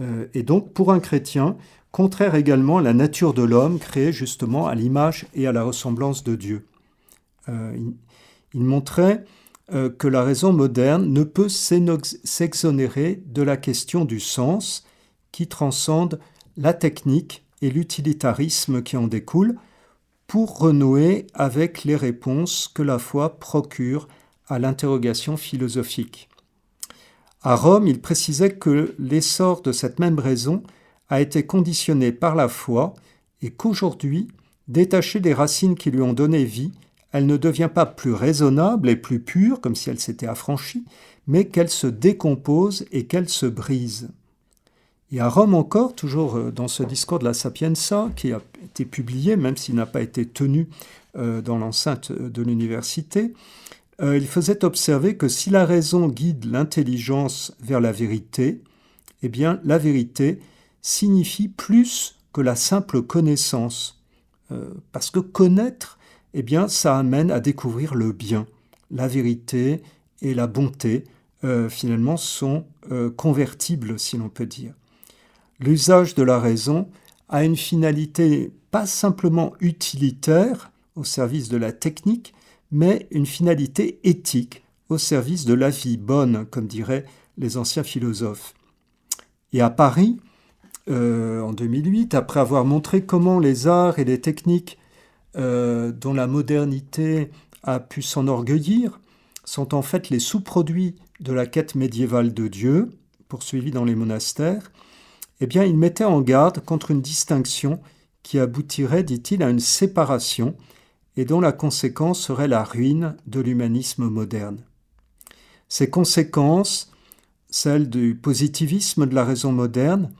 [0.00, 1.56] euh, et donc pour un chrétien,
[1.90, 6.22] contraire également à la nature de l'homme créé justement à l'image et à la ressemblance
[6.22, 6.64] de Dieu.
[8.54, 9.24] Il montrait
[9.72, 14.84] euh, que la raison moderne ne peut s'exonérer de la question du sens
[15.30, 16.20] qui transcende
[16.56, 19.56] la technique et l'utilitarisme qui en découlent
[20.26, 24.08] pour renouer avec les réponses que la foi procure
[24.48, 26.28] à l'interrogation philosophique.
[27.42, 30.62] À Rome, il précisait que l'essor de cette même raison
[31.08, 32.94] a été conditionné par la foi
[33.40, 34.28] et qu'aujourd'hui,
[34.68, 36.72] détaché des racines qui lui ont donné vie,
[37.12, 40.84] elle ne devient pas plus raisonnable et plus pure, comme si elle s'était affranchie,
[41.26, 44.10] mais qu'elle se décompose et qu'elle se brise.
[45.12, 48.86] Et à Rome encore, toujours euh, dans ce discours de la Sapienza, qui a été
[48.86, 50.68] publié, même s'il n'a pas été tenu
[51.16, 53.34] euh, dans l'enceinte de l'université,
[54.00, 58.62] euh, il faisait observer que si la raison guide l'intelligence vers la vérité,
[59.22, 60.40] eh bien la vérité
[60.80, 63.98] signifie plus que la simple connaissance.
[64.90, 65.98] parce que connaître,
[66.34, 68.46] eh bien, ça amène à découvrir le bien.
[68.90, 69.82] La vérité
[70.20, 71.04] et la bonté,
[71.44, 74.74] euh, finalement, sont euh, convertibles, si l'on peut dire.
[75.60, 76.88] L'usage de la raison
[77.28, 82.34] a une finalité pas simplement utilitaire au service de la technique,
[82.70, 87.04] mais une finalité éthique au service de la vie bonne, comme diraient
[87.38, 88.54] les anciens philosophes.
[89.52, 90.18] Et à Paris,
[90.90, 94.78] euh, en 2008, après avoir montré comment les arts et les techniques
[95.36, 97.30] euh, dont la modernité
[97.62, 99.00] a pu s'enorgueillir
[99.44, 102.90] sont en fait les sous-produits de la quête médiévale de Dieu,
[103.28, 104.70] poursuivie dans les monastères,
[105.40, 107.80] eh bien, il mettait en garde contre une distinction
[108.22, 110.54] qui aboutirait, dit-il, à une séparation
[111.16, 114.58] et dont la conséquence serait la ruine de l'humanisme moderne.
[115.68, 116.92] Ces conséquences,
[117.50, 120.12] celles du positivisme de la raison moderne,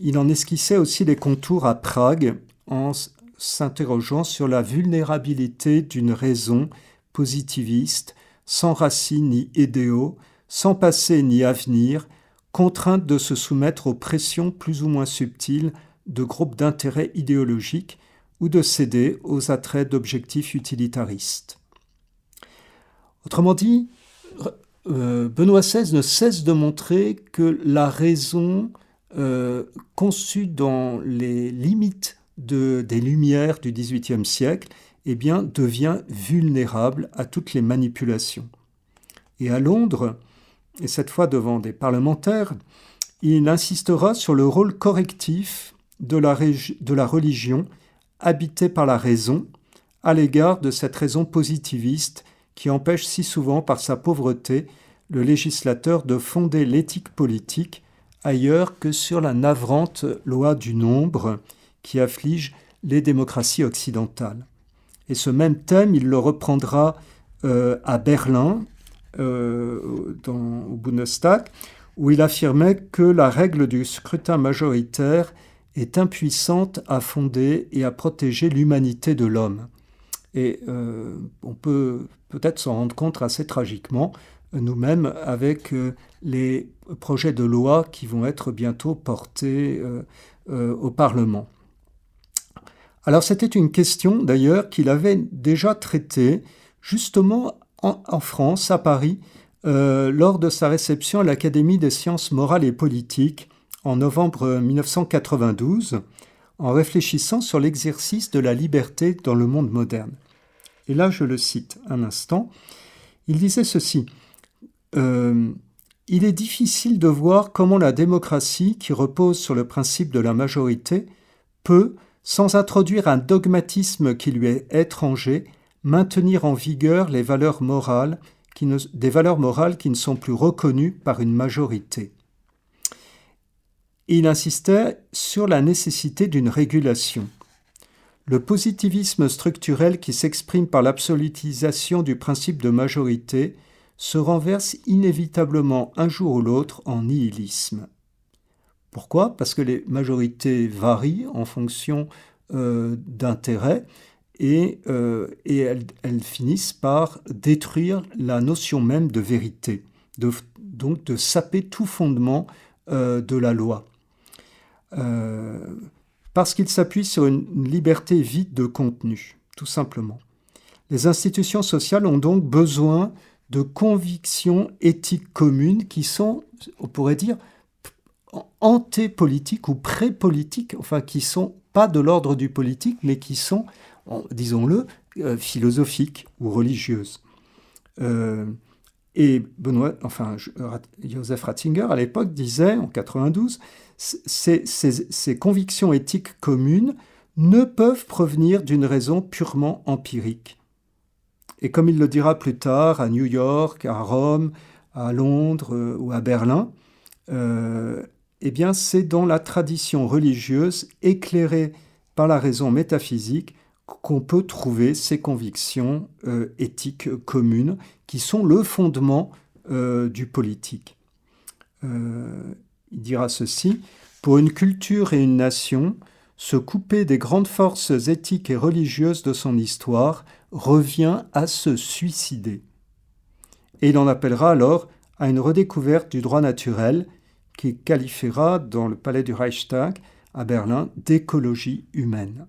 [0.00, 2.92] il en esquissait aussi les contours à Prague en
[3.38, 6.68] s'interrogeant sur la vulnérabilité d'une raison
[7.12, 12.08] positiviste, sans racines ni idéaux, sans passé ni avenir,
[12.52, 15.72] contrainte de se soumettre aux pressions plus ou moins subtiles
[16.06, 17.98] de groupes d'intérêts idéologiques
[18.40, 21.58] ou de céder aux attraits d'objectifs utilitaristes.
[23.26, 23.88] Autrement dit,
[24.86, 28.70] euh, Benoît XVI ne cesse de montrer que la raison
[29.16, 34.68] euh, conçue dans les limites des Lumières du XVIIIe siècle
[35.06, 38.48] eh bien, devient vulnérable à toutes les manipulations.
[39.40, 40.16] Et à Londres,
[40.80, 42.52] et cette fois devant des parlementaires,
[43.22, 47.66] il insistera sur le rôle correctif de la, de la religion
[48.20, 49.46] habitée par la raison
[50.02, 52.24] à l'égard de cette raison positiviste
[52.54, 54.66] qui empêche si souvent par sa pauvreté
[55.10, 57.82] le législateur de fonder l'éthique politique
[58.24, 61.40] ailleurs que sur la navrante loi du nombre
[61.88, 64.44] qui afflige les démocraties occidentales.
[65.08, 66.96] Et ce même thème, il le reprendra
[67.46, 68.60] euh, à Berlin,
[69.18, 69.80] euh,
[70.26, 71.46] au Bundestag,
[71.96, 75.32] où il affirmait que la règle du scrutin majoritaire
[75.76, 79.68] est impuissante à fonder et à protéger l'humanité de l'homme.
[80.34, 84.12] Et euh, on peut peut-être s'en rendre compte assez tragiquement
[84.52, 85.74] nous-mêmes avec
[86.22, 86.68] les
[87.00, 89.82] projets de loi qui vont être bientôt portés
[90.48, 91.48] au Parlement.
[93.08, 96.42] Alors c'était une question d'ailleurs qu'il avait déjà traitée
[96.82, 99.18] justement en, France, à Paris,
[99.64, 103.48] lors de sa réception à l'Académie des sciences morales et politiques
[103.82, 106.02] en novembre 1992
[106.58, 110.12] en réfléchissant sur l'exercice de la liberté dans le monde moderne.
[110.86, 112.50] Et là, je le cite un instant.
[113.26, 114.04] Il disait ceci.
[114.96, 115.48] Euh,
[116.08, 120.34] il est difficile de voir comment la démocratie, qui repose sur le principe de la
[120.34, 121.06] majorité,
[121.64, 121.96] peut,
[122.28, 125.44] sans introduire un dogmatisme qui lui est étranger,
[125.82, 128.18] maintenir en vigueur les valeurs morales
[128.92, 132.12] des valeurs morales qui ne sont plus reconnues par une majorité
[134.08, 137.28] il insistait sur la nécessité d'une régulation.
[138.24, 143.56] Le positivisme structurel qui s'exprime par l'absolutisation du principe de majorité
[143.98, 147.86] se renverse inévitablement un jour ou l'autre en nihilisme.
[148.98, 149.36] Pourquoi?
[149.36, 152.08] Parce que les majorités varient en fonction
[152.52, 153.86] euh, d'intérêts
[154.40, 159.84] et, euh, elles, finissent par détruire la notion même de vérité,
[160.58, 162.48] donc de saper tout fondement
[162.90, 163.84] euh, de la loi.
[166.34, 170.18] Parce qu'il s'appuie sur une, liberté vide de contenu, tout simplement.
[170.90, 173.12] Les institutions sociales ont donc besoin
[173.50, 176.42] de convictions éthiques communes qui sont,
[176.80, 177.36] on pourrait dire,
[178.60, 183.64] antépolitiques ou pré-politiques, enfin qui sont pas de l'ordre du politique, mais qui sont,
[184.30, 184.86] disons-le,
[185.18, 187.22] euh, philosophiques ou religieuses.
[188.00, 188.46] Euh,
[189.14, 190.36] et Benoît, enfin,
[191.02, 193.58] Joseph Ratzinger, à l'époque, disait, en 92,
[193.96, 196.94] ces, convictions éthiques communes
[197.36, 200.58] ne peuvent provenir d'une raison purement empirique.
[201.60, 204.52] Et comme il le dira plus tard à New York, à Rome,
[204.94, 206.70] à Londres euh, ou à Berlin,
[208.40, 211.72] eh c'est dans la tradition religieuse éclairée
[212.14, 213.54] par la raison métaphysique
[213.86, 219.30] qu'on peut trouver ces convictions euh, éthiques communes qui sont le fondement
[219.70, 220.96] du politique.
[221.82, 222.56] Il
[222.90, 223.82] dira ceci
[224.22, 225.94] Pour une culture et une nation,
[226.38, 232.62] se couper des grandes forces éthiques et religieuses de son histoire revient à se suicider.
[233.82, 237.06] Et il en appellera alors à une redécouverte du droit naturel
[237.58, 239.98] qui qualifiera dans le palais du Reichstag
[240.32, 242.46] à Berlin d'écologie humaine.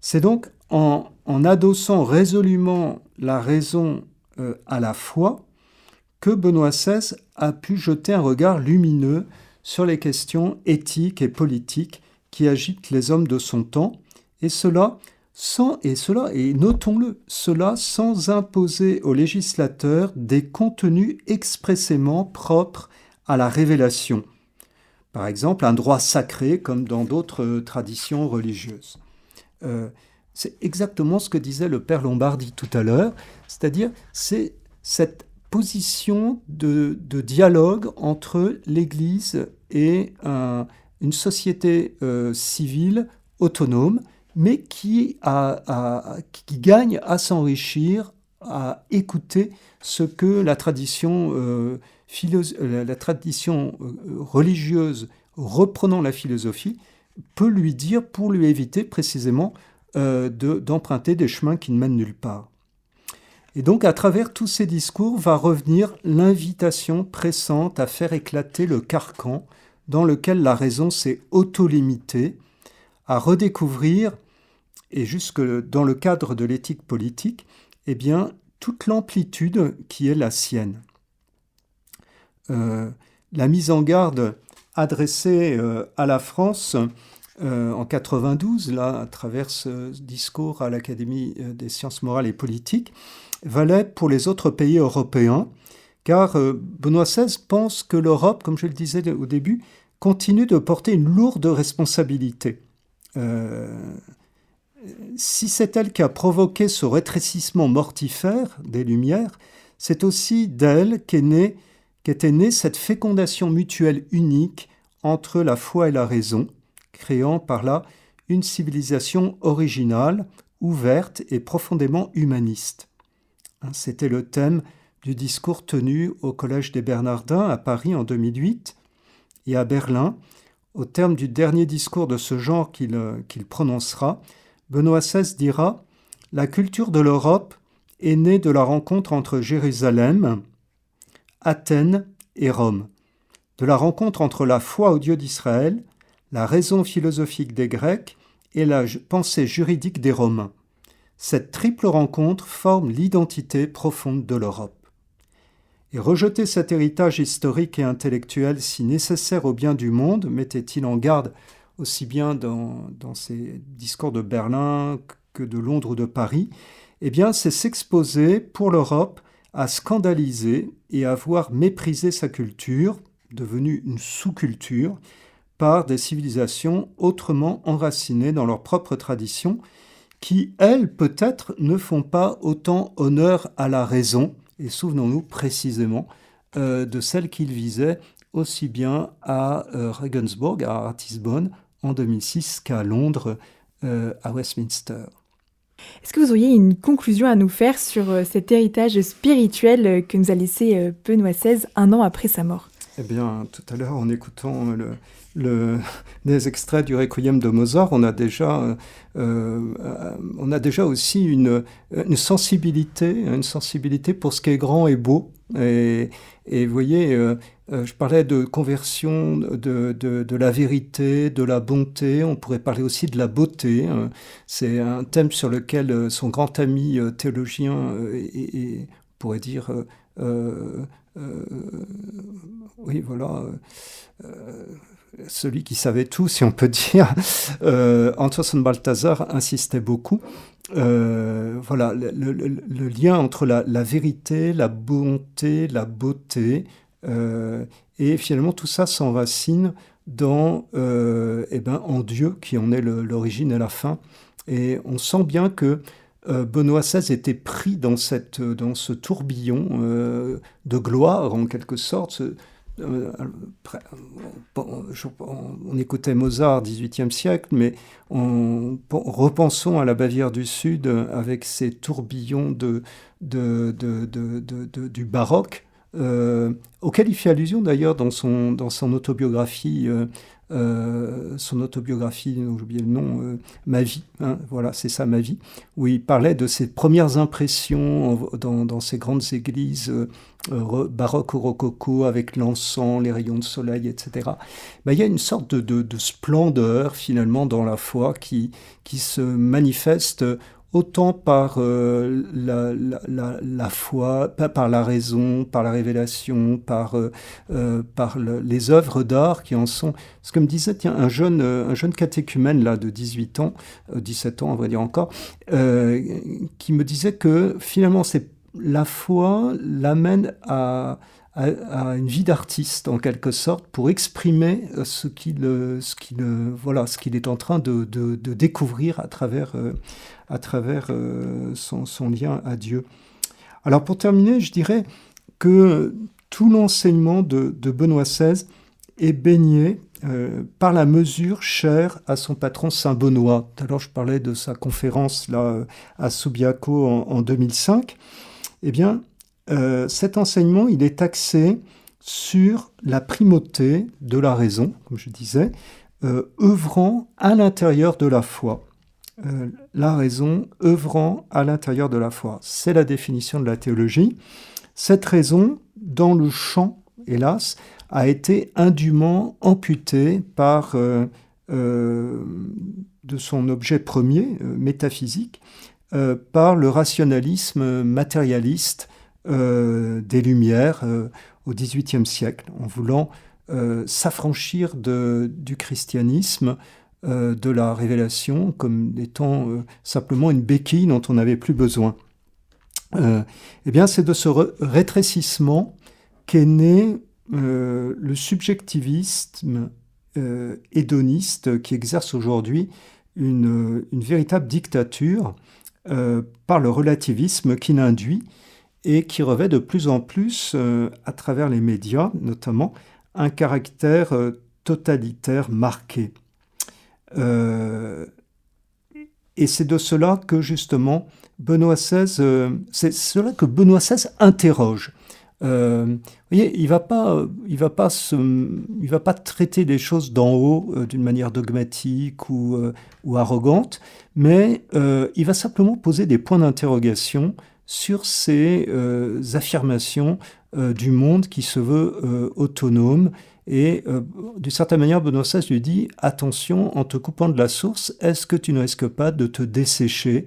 [0.00, 1.10] C'est donc en,
[1.44, 4.04] adossant résolument la raison
[4.40, 5.44] euh, à la foi
[6.20, 9.26] que Benoît XVI a pu jeter un regard lumineux
[9.62, 13.92] sur les questions éthiques et politiques qui agitent les hommes de son temps,
[14.40, 14.98] et cela
[15.34, 22.88] sans, et cela, et notons-le, cela sans imposer aux législateurs des contenus expressément propres
[23.28, 24.24] à la révélation.
[25.12, 28.98] Par exemple, un droit sacré comme dans d'autres traditions religieuses.
[29.62, 29.88] Euh,
[30.34, 33.12] c'est exactement ce que disait le père Lombardi tout à l'heure,
[33.48, 40.12] c'est-à-dire c'est cette position de, dialogue entre l'Église et
[41.00, 43.08] une société euh, civile
[43.40, 44.00] autonome,
[44.36, 45.18] mais qui,
[46.52, 51.80] gagne à s'enrichir, à écouter ce que la tradition, euh,
[52.60, 56.78] la tradition euh, religieuse reprenant la philosophie
[57.34, 59.52] peut lui dire pour lui éviter précisément
[59.94, 62.50] d'emprunter des chemins qui ne mènent nulle part.
[63.56, 68.80] Et donc à travers tous ces discours va revenir l'invitation pressante à faire éclater le
[68.80, 69.46] carcan
[69.88, 72.38] dans lequel la raison s'est auto-limitée,
[73.06, 74.12] à redécouvrir,
[74.90, 77.46] et jusque dans le cadre de l'éthique politique,
[77.86, 80.80] eh bien, toute l'amplitude qui est la sienne.
[82.50, 82.90] Euh,
[83.32, 84.36] la mise en garde
[84.74, 86.76] adressée euh, à la France
[87.42, 92.92] euh, en 92, là, à travers ce discours à l'Académie des sciences morales et politiques,
[93.44, 95.48] valait pour les autres pays européens,
[96.04, 99.62] car Benoît XVI pense que l'Europe, comme je le disais au début,
[100.00, 102.62] continue de porter une lourde responsabilité.
[105.16, 109.38] Si c'est elle qui a provoqué ce rétrécissement mortifère des Lumières,
[109.76, 111.22] c'est aussi d'elle qu'est
[112.08, 114.70] qu'était née cette fécondation mutuelle unique
[115.02, 116.46] entre la foi et la raison,
[116.90, 117.82] créant par là
[118.30, 120.26] une civilisation originale,
[120.62, 122.88] ouverte et profondément humaniste.
[123.60, 124.62] Hein, c'était le thème
[125.02, 128.74] du discours tenu au Collège des Bernardins à Paris en 2008
[129.46, 130.16] et à Berlin,
[130.72, 134.22] au terme du dernier discours de ce genre qu'il prononcera,
[134.70, 135.84] Benoît XVI dira
[136.32, 137.54] La culture de l'Europe
[138.00, 140.42] est née de la rencontre entre Jérusalem,
[141.40, 142.88] Athènes et Rome,
[143.58, 145.82] de la rencontre entre la foi au Dieu d'Israël,
[146.32, 148.16] la raison philosophique des Grecs
[148.54, 150.52] et la pensée juridique des Romains.
[151.16, 154.74] Cette triple rencontre forme l'identité profonde de l'Europe.
[155.92, 160.96] Et rejeter cet héritage historique et intellectuel si nécessaire au bien du monde, mettait-il en
[160.96, 161.32] garde
[161.78, 164.98] aussi bien dans, ses discours de Berlin
[165.32, 166.50] que de Londres ou de Paris,
[167.00, 169.20] eh bien, c'est s'exposer pour l'Europe
[169.54, 172.98] à scandaliser et à voir mépriser sa culture,
[173.32, 174.98] devenue une sous-culture,
[175.58, 179.58] par des civilisations autrement enracinées dans leur propre tradition,
[180.20, 186.08] qui, elles, peut-être, ne font pas autant honneur à la raison, et souvenons-nous précisément
[186.56, 188.00] euh, de celle qu'il visait
[188.32, 191.50] aussi bien à euh, Regensburg, à Ratisbonne,
[191.82, 193.38] en 2006 qu'à Londres,
[193.84, 195.04] euh, à Westminster.
[196.02, 200.00] Est-ce que vous auriez une conclusion à nous faire sur euh, cet héritage spirituel euh,
[200.00, 202.68] que nous a laissé Benoît XVI un an après sa mort?
[202.98, 204.90] Eh bien, tout à l'heure, en écoutant le,
[205.34, 205.78] le,
[206.24, 208.76] des extraits du Requiem de Mozart, on a déjà,
[209.14, 211.62] on a déjà aussi une,
[212.16, 215.30] sensibilité, une sensibilité pour ce qui est grand et beau.
[215.56, 216.10] Et,
[216.50, 217.36] vous voyez, euh,
[217.70, 223.18] je parlais de conversion de, la vérité, de la bonté, on pourrait parler aussi de
[223.18, 223.86] la beauté.
[223.86, 224.10] Hein.
[224.46, 229.70] C'est un thème sur lequel euh, son grand ami euh, théologien, et, on pourrait dire,
[232.78, 233.42] oui, voilà,
[235.26, 237.12] celui qui savait tout, si on peut dire,
[238.16, 240.20] Antoine Balthazar insistait beaucoup.
[240.70, 246.64] voilà, le, lien entre la, vérité, la bonté, la beauté,
[247.06, 247.64] euh,
[247.98, 249.74] et finalement, tout ça s'enracine
[250.06, 253.98] dans, euh, eh ben, en Dieu, qui en est l'origine et la fin.
[254.46, 255.82] Et on sent bien que
[256.28, 262.22] euh, Benoît XVI était pris dans, cette, dans ce tourbillon de gloire, en quelque sorte.
[264.56, 267.74] on, écoutait Mozart, 18e siècle, mais
[268.10, 272.82] en, repensons à la Bavière du Sud avec ces tourbillons de,
[273.20, 279.84] de, de, du baroque euh, auquel il fait allusion d'ailleurs dans son, dans son autobiographie,
[279.88, 280.06] euh,
[280.50, 285.38] euh, son autobiographie, j'ai oublié le nom, Ma vie, hein, voilà, c'est ça, Ma vie,
[285.76, 289.92] où il parlait de ses premières impressions dans, dans ces grandes églises
[290.50, 294.30] baroques au rococo, avec l'encens, les rayons de soleil, etc.
[294.86, 298.50] Ben, il y a une sorte de, de, de, splendeur finalement dans la foi qui,
[298.84, 300.24] qui se manifeste
[300.72, 307.10] autant par euh, la, foi, pas par la raison, par la révélation, par, euh,
[307.50, 309.94] euh, par les œuvres d'art qui en sont.
[310.22, 313.54] Ce que me disait un, jeune, un jeune catéchumène là, de 18 ans,
[313.94, 315.10] 17 ans, on va dire encore,
[315.48, 320.98] qui me disait que finalement, c'est la foi l'amène à,
[321.34, 325.38] à, une vie d'artiste en quelque sorte pour exprimer ce qu'il
[325.80, 326.22] ce qu'il
[326.56, 329.54] voilà ce qu'il est en train de, de, découvrir à travers
[330.30, 332.84] à travers euh, son, lien à Dieu.
[333.64, 334.84] Alors pour terminer, je dirais
[335.38, 335.94] que
[336.30, 338.44] tout l'enseignement de, Benoît XVI
[338.98, 343.50] est baigné euh, par la mesure chère à son patron Saint Benoît.
[343.58, 345.64] Alors je parlais de sa conférence là
[345.98, 347.96] à Subiaco en, 2005.
[348.62, 349.02] Eh bien,
[349.50, 351.60] euh, cet enseignement, il est axé
[352.00, 355.52] sur la primauté de la raison, comme je disais,
[356.40, 358.67] œuvrant à l'intérieur de la foi.
[359.26, 362.38] Euh, la raison œuvrant à l'intérieur de la foi.
[362.40, 364.16] C'est la définition de la théologie.
[364.76, 367.56] Cette raison, dans le champ, hélas,
[367.90, 371.06] a été indûment amputée par, euh,
[371.50, 372.22] euh,
[373.02, 375.40] de son objet premier, métaphysique,
[376.32, 378.90] par le rationalisme matérialiste
[379.24, 380.84] des Lumières
[381.46, 383.08] au XVIIIe siècle, en voulant
[383.86, 386.58] s'affranchir du christianisme
[387.04, 391.94] euh, de la révélation comme étant euh, simplement une béquille dont on n'avait plus besoin.
[392.96, 393.22] Euh,
[393.66, 395.76] eh bien, c'est de ce rétrécissement
[396.26, 396.96] qu'est né
[397.30, 399.70] le subjectivisme
[400.72, 402.68] hédoniste qui exerce aujourd'hui
[403.14, 405.36] une, véritable dictature
[405.84, 408.24] par le relativisme qu'il induit
[408.84, 410.56] et qui revêt de plus en plus,
[411.04, 412.72] à travers les médias notamment,
[413.14, 414.14] un caractère
[414.64, 416.12] totalitaire marqué.
[417.16, 418.06] Euh,
[419.36, 421.06] et c'est de cela que justement
[421.38, 424.92] Benoît XVI, euh, c'est cela que Benoît XVI interroge.
[425.42, 429.78] Euh, vous voyez, il va pas, il va pas se, il va pas traiter les
[429.78, 432.72] choses d'en haut euh, d'une manière dogmatique euh,
[433.04, 433.80] ou arrogante,
[434.16, 437.34] mais il va simplement poser des points d'interrogation
[437.66, 438.68] sur ces
[439.34, 440.18] affirmations
[440.56, 443.10] du monde qui se veut autonome.
[443.50, 443.82] Et
[444.36, 448.26] d'une certaine manière, Benoît XVI lui dit attention, en te coupant de la source, est-ce
[448.26, 450.26] que tu ne risques pas de te dessécher?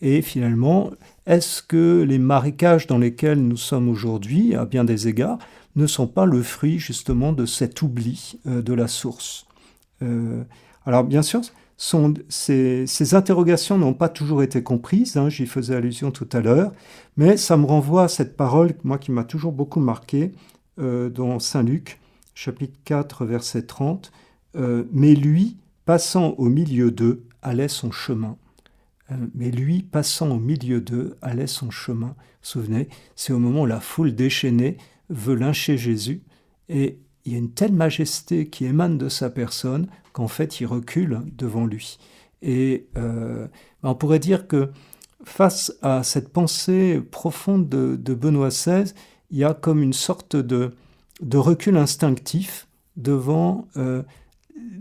[0.00, 0.90] Et finalement,
[1.26, 5.38] est-ce que les marécages dans lesquels nous sommes aujourd'hui, à bien des égards,
[5.74, 9.46] ne sont pas le fruit justement de cet oubli euh, de la source?
[10.02, 10.42] Euh,
[10.84, 11.40] Alors bien sûr,
[11.78, 16.72] ces, interrogations n'ont pas toujours été comprises, hein, j'y faisais allusion tout à l'heure,
[17.16, 20.32] mais ça me renvoie à cette parole, moi qui m'a toujours beaucoup marqué,
[20.78, 21.98] euh, dans Saint Luc,
[22.36, 24.12] chapitre 4, verset 30,
[24.92, 25.56] Mais lui,
[25.86, 28.36] passant au milieu d'eux, allait son chemin.
[29.10, 32.14] Euh, mais lui, passant au milieu d'eux, allait son chemin.
[32.42, 34.76] Souvenez, c'est au moment où la foule déchaînée
[35.08, 36.22] veut lyncher Jésus,
[36.68, 40.66] et il y a une telle majesté qui émane de sa personne qu'en fait il
[40.66, 41.98] recule devant lui.
[42.42, 43.46] Et euh,
[43.82, 44.70] on pourrait dire que
[45.24, 48.92] face à cette pensée profonde de, Benoît XVI,
[49.30, 50.72] il y a comme une sorte de,
[51.38, 54.02] recul instinctif devant euh,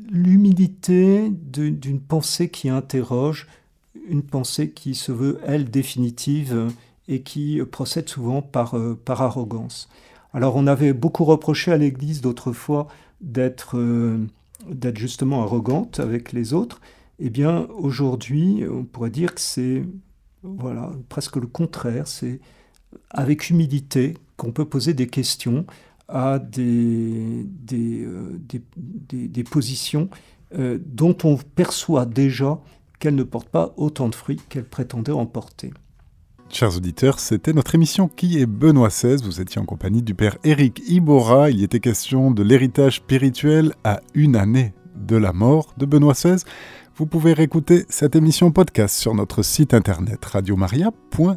[0.10, 3.48] l'humilité d'une pensée qui interroge,
[4.08, 6.72] une pensée qui se veut, elle, définitive
[7.08, 9.90] et qui procède souvent par, euh, par arrogance.
[10.34, 12.88] Alors on avait beaucoup reproché à l'Église d'autrefois
[13.22, 14.26] d'être euh,
[14.96, 16.82] justement arrogante avec les autres.
[17.20, 19.84] Eh bien aujourd'hui, on pourrait dire que c'est
[20.44, 22.40] voilà, presque le contraire, c'est
[23.10, 25.66] avec humilité qu'on peut poser des questions
[26.08, 30.10] à des, des, euh, des, des, positions
[30.86, 32.62] dont on perçoit déjà
[33.00, 35.74] qu'elle ne porte pas autant de fruits qu'elle prétendait en porter.
[36.50, 40.38] Chers auditeurs, c'était notre émission Qui est Benoît XVI Vous étiez en compagnie du père
[40.44, 41.50] Éric Ibora.
[41.50, 46.44] Il était question de l'héritage spirituel à une année de la mort de Benoît XVI.
[46.96, 51.36] Vous pouvez réécouter cette émission podcast sur notre site internet radiomaria.fr.